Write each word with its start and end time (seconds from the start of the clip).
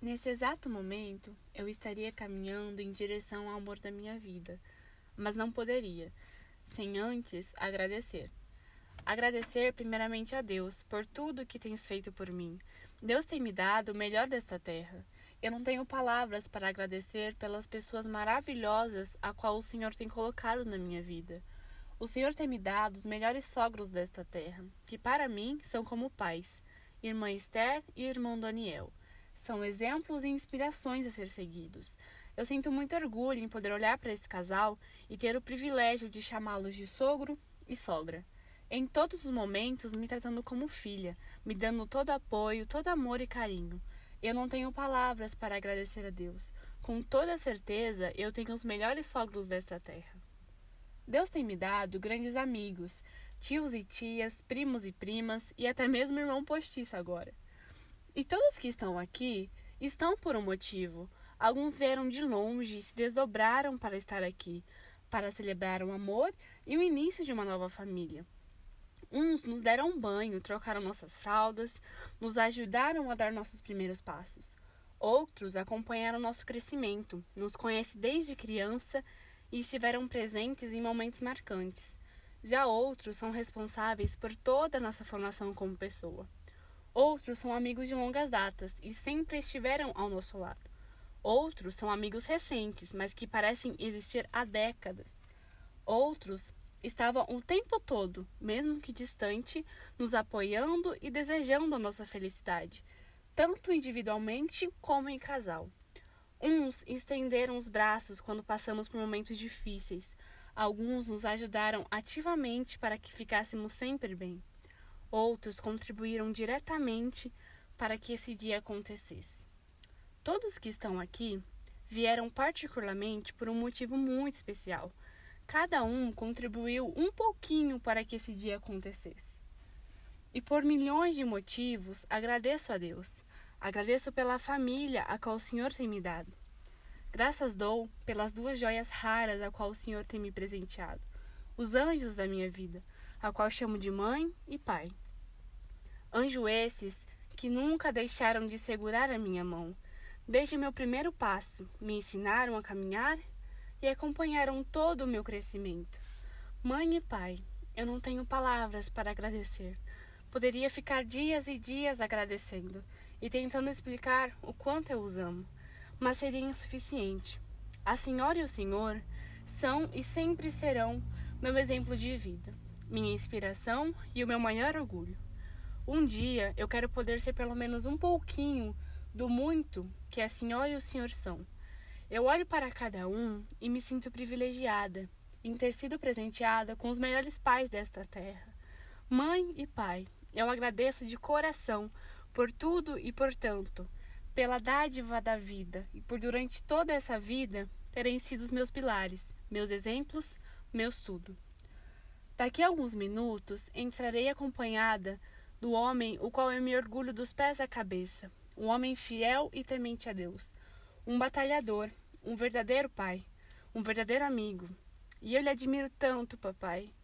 Nesse 0.00 0.28
exato 0.28 0.70
momento, 0.70 1.36
eu 1.52 1.68
estaria 1.68 2.12
caminhando 2.12 2.80
em 2.80 2.92
direção 2.92 3.48
ao 3.48 3.56
amor 3.56 3.80
da 3.80 3.90
minha 3.90 4.16
vida, 4.16 4.60
mas 5.16 5.34
não 5.34 5.50
poderia, 5.50 6.12
sem 6.62 7.00
antes 7.00 7.52
agradecer. 7.56 8.30
Agradecer 9.04 9.72
primeiramente 9.72 10.36
a 10.36 10.40
Deus 10.40 10.84
por 10.84 11.04
tudo 11.04 11.44
que 11.44 11.58
tens 11.58 11.84
feito 11.84 12.12
por 12.12 12.30
mim. 12.30 12.60
Deus 13.02 13.24
tem 13.24 13.40
me 13.40 13.50
dado 13.50 13.88
o 13.88 13.94
melhor 13.94 14.28
desta 14.28 14.56
terra. 14.56 15.04
Eu 15.42 15.50
não 15.50 15.64
tenho 15.64 15.84
palavras 15.84 16.46
para 16.46 16.68
agradecer 16.68 17.34
pelas 17.34 17.66
pessoas 17.66 18.06
maravilhosas 18.06 19.16
a 19.20 19.34
qual 19.34 19.58
o 19.58 19.62
Senhor 19.62 19.96
tem 19.96 20.08
colocado 20.08 20.64
na 20.64 20.78
minha 20.78 21.02
vida. 21.02 21.42
O 21.98 22.06
Senhor 22.06 22.32
tem 22.34 22.46
me 22.46 22.58
dado 22.58 22.94
os 22.94 23.04
melhores 23.04 23.46
sogros 23.46 23.88
desta 23.88 24.24
terra, 24.24 24.64
que 24.86 24.96
para 24.96 25.28
mim 25.28 25.58
são 25.64 25.84
como 25.84 26.08
pais, 26.08 26.62
irmã 27.02 27.32
Esther 27.32 27.82
e 27.96 28.04
irmão 28.04 28.38
Daniel. 28.38 28.92
São 29.48 29.64
exemplos 29.64 30.24
e 30.24 30.28
inspirações 30.28 31.06
a 31.06 31.10
ser 31.10 31.26
seguidos. 31.26 31.96
Eu 32.36 32.44
sinto 32.44 32.70
muito 32.70 32.94
orgulho 32.94 33.42
em 33.42 33.48
poder 33.48 33.72
olhar 33.72 33.96
para 33.96 34.12
esse 34.12 34.28
casal 34.28 34.78
e 35.08 35.16
ter 35.16 35.34
o 35.38 35.40
privilégio 35.40 36.06
de 36.06 36.20
chamá-los 36.20 36.74
de 36.74 36.86
sogro 36.86 37.38
e 37.66 37.74
sogra. 37.74 38.22
Em 38.70 38.86
todos 38.86 39.24
os 39.24 39.30
momentos, 39.30 39.94
me 39.94 40.06
tratando 40.06 40.42
como 40.42 40.68
filha, 40.68 41.16
me 41.46 41.54
dando 41.54 41.86
todo 41.86 42.10
apoio, 42.10 42.66
todo 42.66 42.88
amor 42.88 43.22
e 43.22 43.26
carinho. 43.26 43.80
Eu 44.22 44.34
não 44.34 44.50
tenho 44.50 44.70
palavras 44.70 45.34
para 45.34 45.56
agradecer 45.56 46.04
a 46.04 46.10
Deus. 46.10 46.52
Com 46.82 47.00
toda 47.00 47.38
certeza, 47.38 48.12
eu 48.16 48.30
tenho 48.30 48.52
os 48.52 48.62
melhores 48.62 49.06
sogros 49.06 49.48
desta 49.48 49.80
terra. 49.80 50.14
Deus 51.06 51.30
tem 51.30 51.42
me 51.42 51.56
dado 51.56 51.98
grandes 51.98 52.36
amigos, 52.36 53.02
tios 53.40 53.72
e 53.72 53.82
tias, 53.82 54.42
primos 54.42 54.84
e 54.84 54.92
primas 54.92 55.54
e 55.56 55.66
até 55.66 55.88
mesmo 55.88 56.18
irmão 56.18 56.44
postiço 56.44 56.98
agora. 56.98 57.32
E 58.18 58.24
todos 58.24 58.58
que 58.58 58.66
estão 58.66 58.98
aqui 58.98 59.48
estão 59.80 60.16
por 60.16 60.34
um 60.34 60.42
motivo. 60.42 61.08
Alguns 61.38 61.78
vieram 61.78 62.08
de 62.08 62.20
longe 62.20 62.78
e 62.78 62.82
se 62.82 62.92
desdobraram 62.92 63.78
para 63.78 63.96
estar 63.96 64.24
aqui, 64.24 64.64
para 65.08 65.30
celebrar 65.30 65.84
o 65.84 65.92
amor 65.92 66.34
e 66.66 66.76
o 66.76 66.82
início 66.82 67.24
de 67.24 67.32
uma 67.32 67.44
nova 67.44 67.68
família. 67.68 68.26
Uns 69.08 69.44
nos 69.44 69.60
deram 69.60 69.90
um 69.90 70.00
banho, 70.00 70.40
trocaram 70.40 70.80
nossas 70.80 71.16
fraldas, 71.16 71.80
nos 72.20 72.36
ajudaram 72.36 73.08
a 73.08 73.14
dar 73.14 73.32
nossos 73.32 73.60
primeiros 73.60 74.00
passos. 74.00 74.56
Outros 74.98 75.54
acompanharam 75.54 76.18
nosso 76.18 76.44
crescimento, 76.44 77.24
nos 77.36 77.54
conhecem 77.54 78.00
desde 78.00 78.34
criança 78.34 79.04
e 79.52 79.60
estiveram 79.60 80.08
presentes 80.08 80.72
em 80.72 80.82
momentos 80.82 81.20
marcantes. 81.20 81.96
Já 82.42 82.66
outros 82.66 83.16
são 83.16 83.30
responsáveis 83.30 84.16
por 84.16 84.34
toda 84.34 84.78
a 84.78 84.80
nossa 84.80 85.04
formação 85.04 85.54
como 85.54 85.76
pessoa. 85.76 86.28
Outros 86.94 87.38
são 87.38 87.52
amigos 87.52 87.86
de 87.88 87.94
longas 87.94 88.30
datas 88.30 88.76
e 88.82 88.92
sempre 88.92 89.38
estiveram 89.38 89.92
ao 89.94 90.08
nosso 90.08 90.38
lado. 90.38 90.68
Outros 91.22 91.74
são 91.74 91.90
amigos 91.90 92.24
recentes, 92.24 92.92
mas 92.92 93.12
que 93.12 93.26
parecem 93.26 93.76
existir 93.78 94.28
há 94.32 94.44
décadas. 94.44 95.20
Outros 95.84 96.52
estavam 96.82 97.26
o 97.28 97.40
tempo 97.42 97.80
todo, 97.80 98.26
mesmo 98.40 98.80
que 98.80 98.92
distante, 98.92 99.64
nos 99.98 100.14
apoiando 100.14 100.96
e 101.02 101.10
desejando 101.10 101.74
a 101.74 101.78
nossa 101.78 102.06
felicidade, 102.06 102.84
tanto 103.34 103.72
individualmente 103.72 104.72
como 104.80 105.08
em 105.08 105.18
casal. 105.18 105.70
Uns 106.40 106.84
estenderam 106.86 107.56
os 107.56 107.66
braços 107.66 108.20
quando 108.20 108.44
passamos 108.44 108.88
por 108.88 109.00
momentos 109.00 109.36
difíceis. 109.36 110.08
Alguns 110.54 111.06
nos 111.06 111.24
ajudaram 111.24 111.84
ativamente 111.90 112.78
para 112.78 112.96
que 112.96 113.12
ficássemos 113.12 113.72
sempre 113.72 114.14
bem. 114.14 114.42
Outros 115.10 115.58
contribuíram 115.58 116.30
diretamente 116.30 117.32
para 117.76 117.96
que 117.96 118.12
esse 118.12 118.34
dia 118.34 118.58
acontecesse. 118.58 119.44
Todos 120.22 120.58
que 120.58 120.68
estão 120.68 121.00
aqui 121.00 121.42
vieram 121.88 122.28
particularmente 122.28 123.32
por 123.32 123.48
um 123.48 123.54
motivo 123.54 123.96
muito 123.96 124.34
especial. 124.34 124.92
Cada 125.46 125.82
um 125.82 126.12
contribuiu 126.12 126.92
um 126.96 127.10
pouquinho 127.10 127.80
para 127.80 128.04
que 128.04 128.16
esse 128.16 128.34
dia 128.34 128.56
acontecesse. 128.56 129.38
E 130.34 130.42
por 130.42 130.62
milhões 130.62 131.16
de 131.16 131.24
motivos, 131.24 132.04
agradeço 132.10 132.72
a 132.72 132.76
Deus. 132.76 133.16
Agradeço 133.58 134.12
pela 134.12 134.38
família 134.38 135.02
a 135.02 135.18
qual 135.18 135.36
o 135.36 135.40
Senhor 135.40 135.72
tem 135.72 135.88
me 135.88 136.00
dado. 136.00 136.32
Graças 137.10 137.54
dou 137.54 137.88
pelas 138.04 138.32
duas 138.32 138.58
joias 138.58 138.88
raras 138.88 139.40
a 139.40 139.50
qual 139.50 139.70
o 139.70 139.74
Senhor 139.74 140.04
tem 140.04 140.20
me 140.20 140.30
presenteado, 140.30 141.00
os 141.56 141.74
anjos 141.74 142.14
da 142.14 142.28
minha 142.28 142.50
vida, 142.50 142.84
a 143.20 143.32
qual 143.32 143.50
chamo 143.50 143.76
de 143.76 143.90
mãe 143.90 144.32
e 144.46 144.56
pai. 144.56 144.90
Anjo 146.12 146.48
esses 146.48 147.04
que 147.36 147.48
nunca 147.48 147.92
deixaram 147.92 148.46
de 148.46 148.56
segurar 148.56 149.10
a 149.10 149.18
minha 149.18 149.44
mão. 149.44 149.76
Desde 150.26 150.56
meu 150.56 150.72
primeiro 150.72 151.12
passo, 151.12 151.68
me 151.80 151.98
ensinaram 151.98 152.56
a 152.56 152.62
caminhar 152.62 153.18
e 153.82 153.88
acompanharam 153.88 154.62
todo 154.62 155.02
o 155.02 155.06
meu 155.06 155.24
crescimento. 155.24 156.00
Mãe 156.62 156.96
e 156.96 157.00
pai, 157.00 157.36
eu 157.76 157.86
não 157.86 158.00
tenho 158.00 158.24
palavras 158.24 158.88
para 158.88 159.10
agradecer. 159.10 159.76
Poderia 160.30 160.68
ficar 160.68 161.04
dias 161.04 161.48
e 161.48 161.58
dias 161.58 162.00
agradecendo 162.00 162.84
e 163.20 163.28
tentando 163.28 163.70
explicar 163.70 164.36
o 164.42 164.52
quanto 164.52 164.90
eu 164.90 165.00
os 165.00 165.16
amo, 165.16 165.46
mas 165.98 166.18
seria 166.18 166.40
insuficiente. 166.40 167.40
A 167.84 167.96
senhora 167.96 168.38
e 168.38 168.42
o 168.42 168.48
senhor 168.48 169.00
são 169.46 169.88
e 169.92 170.04
sempre 170.04 170.50
serão 170.50 171.02
meu 171.40 171.56
exemplo 171.56 171.96
de 171.96 172.16
vida 172.16 172.67
minha 172.88 173.12
inspiração 173.12 173.94
e 174.14 174.22
o 174.24 174.26
meu 174.26 174.38
maior 174.38 174.76
orgulho. 174.76 175.16
Um 175.86 176.04
dia 176.04 176.52
eu 176.56 176.68
quero 176.68 176.88
poder 176.88 177.20
ser 177.20 177.32
pelo 177.32 177.54
menos 177.54 177.86
um 177.86 177.96
pouquinho 177.96 178.76
do 179.14 179.28
muito 179.28 179.90
que 180.10 180.20
a 180.20 180.28
senhora 180.28 180.68
e 180.68 180.76
o 180.76 180.80
senhor 180.80 181.10
são. 181.10 181.46
Eu 182.10 182.24
olho 182.24 182.46
para 182.46 182.70
cada 182.70 183.08
um 183.08 183.44
e 183.60 183.68
me 183.68 183.80
sinto 183.80 184.10
privilegiada 184.10 185.08
em 185.42 185.56
ter 185.56 185.72
sido 185.72 185.98
presenteada 185.98 186.74
com 186.76 186.88
os 186.88 186.98
melhores 186.98 187.38
pais 187.38 187.68
desta 187.68 188.04
terra. 188.04 188.48
Mãe 189.08 189.54
e 189.56 189.66
pai, 189.66 190.06
eu 190.34 190.50
agradeço 190.50 191.06
de 191.06 191.16
coração 191.16 191.90
por 192.32 192.52
tudo 192.52 192.98
e 192.98 193.12
por 193.12 193.34
tanto, 193.34 193.88
pela 194.34 194.58
dádiva 194.58 195.20
da 195.20 195.36
vida 195.36 195.86
e 195.92 196.00
por 196.00 196.20
durante 196.20 196.62
toda 196.62 196.92
essa 196.92 197.18
vida 197.18 197.68
terem 197.90 198.18
sido 198.18 198.42
os 198.42 198.50
meus 198.50 198.70
pilares, 198.70 199.34
meus 199.50 199.70
exemplos, 199.70 200.36
meus 200.72 201.00
tudo. 201.00 201.36
Daqui 202.38 202.62
a 202.62 202.68
alguns 202.68 202.94
minutos 202.94 203.68
entrarei 203.74 204.28
acompanhada 204.28 205.20
do 205.60 205.72
homem 205.72 206.16
o 206.20 206.30
qual 206.30 206.52
eu 206.52 206.62
me 206.62 206.76
orgulho 206.76 207.12
dos 207.12 207.32
pés 207.32 207.58
à 207.58 207.66
cabeça, 207.66 208.30
um 208.56 208.66
homem 208.66 208.94
fiel 208.94 209.50
e 209.52 209.64
temente 209.64 210.08
a 210.08 210.12
Deus, 210.12 210.48
um 211.04 211.18
batalhador, 211.18 211.90
um 212.22 212.36
verdadeiro 212.36 212.88
pai, 212.88 213.24
um 213.74 213.82
verdadeiro 213.82 214.24
amigo. 214.24 214.70
E 215.20 215.34
eu 215.34 215.42
lhe 215.42 215.48
admiro 215.48 215.90
tanto, 215.98 216.38
papai. 216.38 216.94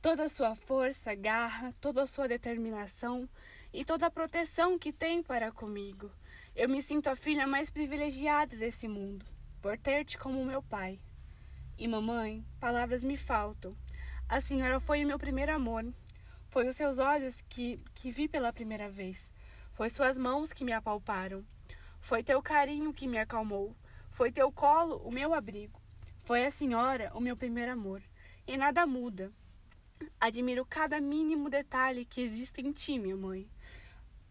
Toda 0.00 0.26
a 0.26 0.28
sua 0.28 0.54
força, 0.54 1.12
garra, 1.12 1.72
toda 1.80 2.02
a 2.02 2.06
sua 2.06 2.28
determinação 2.28 3.28
e 3.72 3.84
toda 3.84 4.06
a 4.06 4.12
proteção 4.12 4.78
que 4.78 4.92
tem 4.92 5.24
para 5.24 5.50
comigo. 5.50 6.08
Eu 6.54 6.68
me 6.68 6.80
sinto 6.80 7.08
a 7.08 7.16
filha 7.16 7.48
mais 7.48 7.68
privilegiada 7.68 8.56
desse 8.56 8.86
mundo, 8.86 9.26
por 9.60 9.76
ter-te 9.76 10.16
como 10.16 10.44
meu 10.44 10.62
pai. 10.62 11.00
E 11.76 11.88
mamãe, 11.88 12.46
palavras 12.60 13.02
me 13.02 13.16
faltam 13.16 13.76
a 14.28 14.40
senhora 14.40 14.80
foi 14.80 15.04
o 15.04 15.06
meu 15.06 15.18
primeiro 15.18 15.54
amor. 15.54 15.84
Foi 16.48 16.66
os 16.66 16.76
seus 16.76 16.98
olhos 16.98 17.42
que, 17.42 17.78
que 17.94 18.10
vi 18.10 18.26
pela 18.26 18.52
primeira 18.52 18.88
vez. 18.88 19.32
Foi 19.72 19.90
suas 19.90 20.16
mãos 20.16 20.52
que 20.52 20.64
me 20.64 20.72
apalparam. 20.72 21.44
Foi 22.00 22.22
teu 22.22 22.42
carinho 22.42 22.92
que 22.92 23.06
me 23.06 23.18
acalmou. 23.18 23.76
Foi 24.10 24.32
teu 24.32 24.50
colo 24.50 24.96
o 25.04 25.10
meu 25.10 25.34
abrigo. 25.34 25.80
Foi 26.22 26.44
a 26.44 26.50
senhora 26.50 27.10
o 27.14 27.20
meu 27.20 27.36
primeiro 27.36 27.72
amor. 27.72 28.02
E 28.46 28.56
nada 28.56 28.86
muda. 28.86 29.30
Admiro 30.18 30.64
cada 30.64 31.00
mínimo 31.00 31.50
detalhe 31.50 32.04
que 32.04 32.22
existe 32.22 32.60
em 32.60 32.72
ti, 32.72 32.98
minha 32.98 33.16
mãe. 33.16 33.48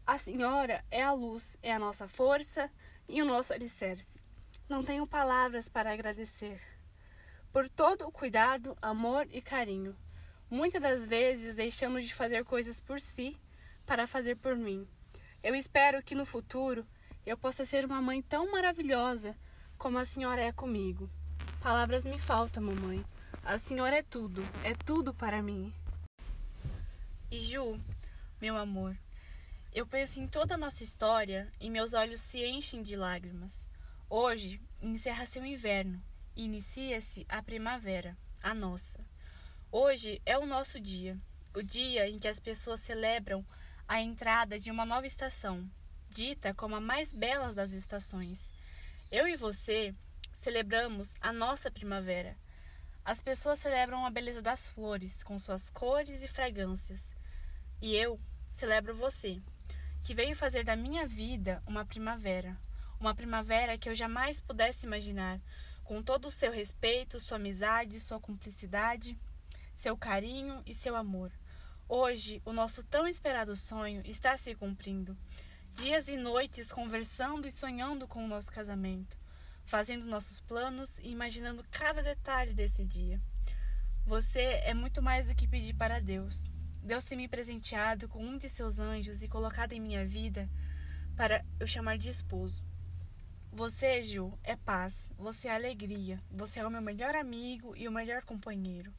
A 0.06 0.18
senhora 0.18 0.84
é 0.90 1.04
a 1.04 1.14
luz, 1.14 1.58
é 1.62 1.72
a 1.72 1.80
nossa 1.80 2.08
força 2.08 2.70
e 3.08 3.22
o 3.22 3.26
nosso 3.26 3.54
alicerce. 3.54 4.20
Não 4.68 4.84
tenho 4.84 5.06
palavras 5.06 5.70
para 5.70 5.94
agradecer 5.94 6.60
por 7.54 7.70
todo 7.70 8.08
o 8.08 8.12
cuidado, 8.12 8.76
amor 8.82 9.28
e 9.32 9.40
carinho, 9.40 9.96
muitas 10.50 10.82
das 10.82 11.06
vezes 11.06 11.54
deixando 11.54 12.02
de 12.02 12.12
fazer 12.12 12.44
coisas 12.44 12.80
por 12.82 13.00
si 13.00 13.40
para 13.86 14.08
fazer 14.08 14.38
por 14.38 14.56
mim. 14.56 14.88
Eu 15.44 15.54
espero 15.54 16.02
que 16.02 16.16
no 16.16 16.26
futuro 16.26 16.84
eu 17.24 17.38
possa 17.38 17.64
ser 17.64 17.86
uma 17.86 18.02
mãe 18.02 18.24
tão 18.24 18.52
maravilhosa 18.52 19.38
como 19.78 20.00
a 20.00 20.04
senhora 20.04 20.42
é 20.42 20.52
comigo. 20.52 21.08
Palavras 21.62 22.04
me 22.04 22.18
faltam, 22.18 22.64
mamãe. 22.64 23.06
A 23.44 23.56
senhora 23.60 23.98
é 23.98 24.02
tudo, 24.02 24.42
é 24.64 24.74
tudo 24.74 25.14
para 25.14 25.44
mim. 25.44 25.72
E 27.30 27.40
Ju, 27.40 27.80
meu 28.42 28.58
amor, 28.58 28.98
eu 29.72 29.86
penso 29.86 30.20
em 30.20 30.28
toda 30.28 30.56
a 30.56 30.58
nossa 30.58 30.84
história 30.84 31.52
e 31.60 31.70
meus 31.70 31.94
olhos 31.94 32.20
se 32.20 32.44
enchem 32.44 32.82
de 32.82 32.96
lágrimas. 32.96 33.64
Hoje 34.10 34.60
encerra-se 34.82 35.38
o 35.38 35.46
inverno 35.46 36.02
inicia-se 36.36 37.26
a 37.30 37.42
primavera, 37.42 38.18
a 38.42 38.54
nossa. 38.54 39.00
Hoje 39.72 40.22
é 40.26 40.38
o 40.38 40.46
nosso 40.46 40.80
dia, 40.80 41.18
o 41.56 41.62
dia 41.62 42.08
em 42.10 42.18
que 42.18 42.28
as 42.28 42.40
pessoas 42.40 42.80
celebram 42.80 43.46
a 43.88 44.02
entrada 44.02 44.60
de 44.60 44.72
uma 44.72 44.86
nova 44.86 45.06
estação, 45.06 45.70
dita 46.10 46.54
como 46.54 46.76
a 46.76 46.82
mais 46.82 47.14
bela 47.14 47.54
das 47.54 47.72
estações. 47.72 48.52
Eu 49.12 49.28
e 49.28 49.36
você 49.36 49.94
celebramos 50.34 51.14
a 51.22 51.32
nossa 51.32 51.70
primavera. 51.70 52.38
As 53.06 53.22
pessoas 53.22 53.60
celebram 53.60 54.06
a 54.06 54.10
beleza 54.10 54.42
das 54.42 54.70
flores, 54.70 55.24
com 55.24 55.38
suas 55.38 55.70
cores 55.70 56.24
e 56.24 56.28
fragrâncias. 56.28 57.16
E 57.82 57.96
eu 57.96 58.20
celebro 58.50 58.96
você, 58.96 59.42
que 60.04 60.16
veio 60.16 60.36
fazer 60.36 60.64
da 60.64 60.76
minha 60.76 61.06
vida 61.06 61.62
uma 61.68 61.86
primavera. 61.86 62.58
Uma 63.00 63.14
primavera 63.14 63.78
que 63.78 63.90
eu 63.90 63.96
jamais 63.96 64.40
pudesse 64.40 64.86
imaginar, 64.86 65.40
com 65.84 66.02
todo 66.02 66.26
o 66.26 66.32
seu 66.32 66.52
respeito, 66.52 67.20
sua 67.20 67.38
amizade, 67.38 68.00
sua 68.00 68.20
cumplicidade, 68.20 69.18
seu 69.74 69.98
carinho 69.98 70.62
e 70.66 70.74
seu 70.74 70.96
amor. 70.96 71.32
Hoje, 71.88 72.42
o 72.46 72.54
nosso 72.54 72.84
tão 72.84 73.08
esperado 73.08 73.56
sonho 73.56 74.02
está 74.06 74.38
se 74.38 74.56
cumprindo. 74.56 75.18
Dias 75.74 76.08
e 76.08 76.16
noites 76.16 76.72
conversando 76.72 77.48
e 77.48 77.52
sonhando 77.52 78.08
com 78.08 78.24
o 78.24 78.28
nosso 78.28 78.52
casamento 78.52 79.18
fazendo 79.66 80.06
nossos 80.06 80.40
planos 80.42 80.98
e 81.00 81.10
imaginando 81.12 81.64
cada 81.72 82.02
detalhe 82.02 82.54
desse 82.54 82.86
dia. 82.86 83.20
Você 84.06 84.40
é 84.40 84.74
muito 84.74 85.02
mais 85.02 85.28
do 85.28 85.36
que 85.36 85.48
pedir 85.48 85.74
para 85.74 86.00
Deus. 86.00 86.50
Deus 86.82 87.04
tem 87.04 87.18
me 87.18 87.28
presenteado 87.28 88.10
com 88.10 88.24
um 88.24 88.38
de 88.38 88.50
seus 88.50 88.78
anjos 88.78 89.24
e 89.24 89.28
colocado 89.28 89.72
em 89.72 89.80
minha 89.80 90.06
vida 90.06 90.50
para 91.16 91.46
eu 91.60 91.66
chamar 91.66 91.98
de 91.98 92.10
esposo. 92.10 92.64
Você, 93.56 94.02
Ju, 94.02 94.34
é 94.44 94.56
paz, 94.56 95.08
você 95.16 95.48
é 95.48 95.54
alegria, 95.54 96.20
você 96.32 96.60
é 96.60 96.66
o 96.66 96.72
meu 96.72 96.82
melhor 96.82 97.16
amigo 97.16 97.76
e 97.78 97.88
o 97.88 97.92
melhor 97.92 98.24
companheiro. 98.24 98.92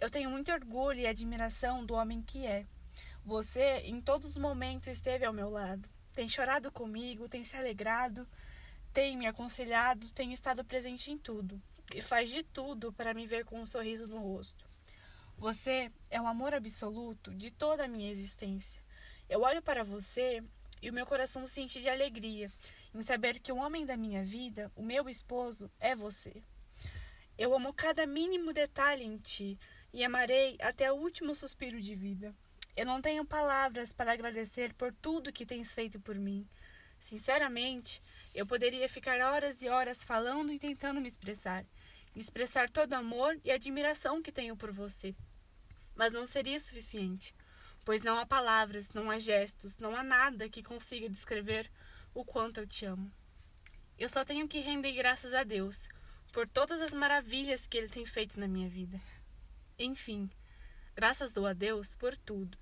Eu 0.00 0.08
tenho 0.08 0.30
muito 0.30 0.52
orgulho 0.52 1.00
e 1.00 1.08
admiração 1.08 1.84
do 1.84 1.94
homem 1.94 2.22
que 2.22 2.46
é. 2.46 2.64
Você, 3.24 3.78
em 3.78 4.00
todos 4.00 4.30
os 4.30 4.38
momentos, 4.38 4.86
esteve 4.86 5.24
ao 5.24 5.32
meu 5.32 5.50
lado. 5.50 5.88
Tem 6.14 6.28
chorado 6.28 6.70
comigo, 6.70 7.28
tem 7.28 7.42
se 7.42 7.56
alegrado, 7.56 8.28
tem 8.92 9.16
me 9.16 9.26
aconselhado, 9.26 10.08
tem 10.10 10.32
estado 10.32 10.64
presente 10.64 11.10
em 11.10 11.18
tudo 11.18 11.60
e 11.92 12.00
faz 12.00 12.30
de 12.30 12.44
tudo 12.44 12.92
para 12.92 13.12
me 13.12 13.26
ver 13.26 13.44
com 13.44 13.60
um 13.60 13.66
sorriso 13.66 14.06
no 14.06 14.20
rosto. 14.20 14.70
Você 15.36 15.90
é 16.08 16.20
o 16.20 16.28
amor 16.28 16.54
absoluto 16.54 17.34
de 17.34 17.50
toda 17.50 17.86
a 17.86 17.88
minha 17.88 18.08
existência. 18.08 18.80
Eu 19.28 19.40
olho 19.40 19.60
para 19.60 19.82
você 19.82 20.44
e 20.80 20.88
o 20.88 20.92
meu 20.92 21.06
coração 21.06 21.44
se 21.44 21.60
enche 21.60 21.80
de 21.80 21.88
alegria 21.88 22.52
em 22.94 23.02
saber 23.02 23.38
que 23.38 23.52
o 23.52 23.56
homem 23.56 23.86
da 23.86 23.96
minha 23.96 24.24
vida, 24.24 24.70
o 24.74 24.82
meu 24.82 25.08
esposo, 25.08 25.70
é 25.78 25.94
você. 25.94 26.42
Eu 27.38 27.54
amo 27.54 27.72
cada 27.72 28.06
mínimo 28.06 28.52
detalhe 28.52 29.04
em 29.04 29.16
ti 29.16 29.58
e 29.92 30.04
amarei 30.04 30.56
até 30.60 30.92
o 30.92 30.96
último 30.96 31.34
suspiro 31.34 31.80
de 31.80 31.94
vida. 31.94 32.34
Eu 32.76 32.86
não 32.86 33.00
tenho 33.00 33.24
palavras 33.24 33.92
para 33.92 34.12
agradecer 34.12 34.74
por 34.74 34.92
tudo 34.92 35.32
que 35.32 35.46
tens 35.46 35.72
feito 35.72 35.98
por 36.00 36.16
mim. 36.16 36.46
Sinceramente, 36.98 38.02
eu 38.34 38.46
poderia 38.46 38.88
ficar 38.88 39.20
horas 39.20 39.62
e 39.62 39.68
horas 39.68 40.04
falando 40.04 40.52
e 40.52 40.58
tentando 40.58 41.00
me 41.00 41.08
expressar, 41.08 41.64
expressar 42.14 42.68
todo 42.68 42.92
o 42.92 42.96
amor 42.96 43.38
e 43.42 43.50
admiração 43.50 44.22
que 44.22 44.30
tenho 44.30 44.56
por 44.56 44.70
você. 44.70 45.14
Mas 45.94 46.12
não 46.12 46.26
seria 46.26 46.60
suficiente, 46.60 47.34
pois 47.84 48.02
não 48.02 48.18
há 48.18 48.26
palavras, 48.26 48.92
não 48.92 49.10
há 49.10 49.18
gestos, 49.18 49.78
não 49.78 49.96
há 49.96 50.02
nada 50.02 50.48
que 50.48 50.62
consiga 50.62 51.08
descrever 51.08 51.70
o 52.14 52.24
quanto 52.24 52.60
eu 52.60 52.66
te 52.66 52.84
amo. 52.84 53.10
Eu 53.98 54.08
só 54.08 54.24
tenho 54.24 54.48
que 54.48 54.60
render 54.60 54.92
graças 54.92 55.34
a 55.34 55.44
Deus 55.44 55.88
por 56.32 56.48
todas 56.48 56.80
as 56.80 56.94
maravilhas 56.94 57.66
que 57.66 57.76
Ele 57.76 57.88
tem 57.88 58.06
feito 58.06 58.38
na 58.38 58.48
minha 58.48 58.68
vida. 58.68 59.00
Enfim, 59.78 60.30
graças 60.94 61.32
dou 61.32 61.46
a 61.46 61.52
Deus 61.52 61.94
por 61.94 62.16
tudo. 62.16 62.56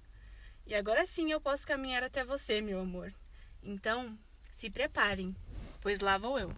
E 0.67 0.75
agora 0.75 1.07
sim 1.07 1.31
eu 1.31 1.41
posso 1.41 1.67
caminhar 1.67 2.03
até 2.03 2.25
você, 2.25 2.61
meu 2.61 2.81
amor. 2.81 3.13
Então, 3.63 4.19
se 4.51 4.69
preparem, 4.69 5.35
pois 5.81 6.01
lá 6.01 6.19
vou 6.19 6.39
eu. 6.39 6.51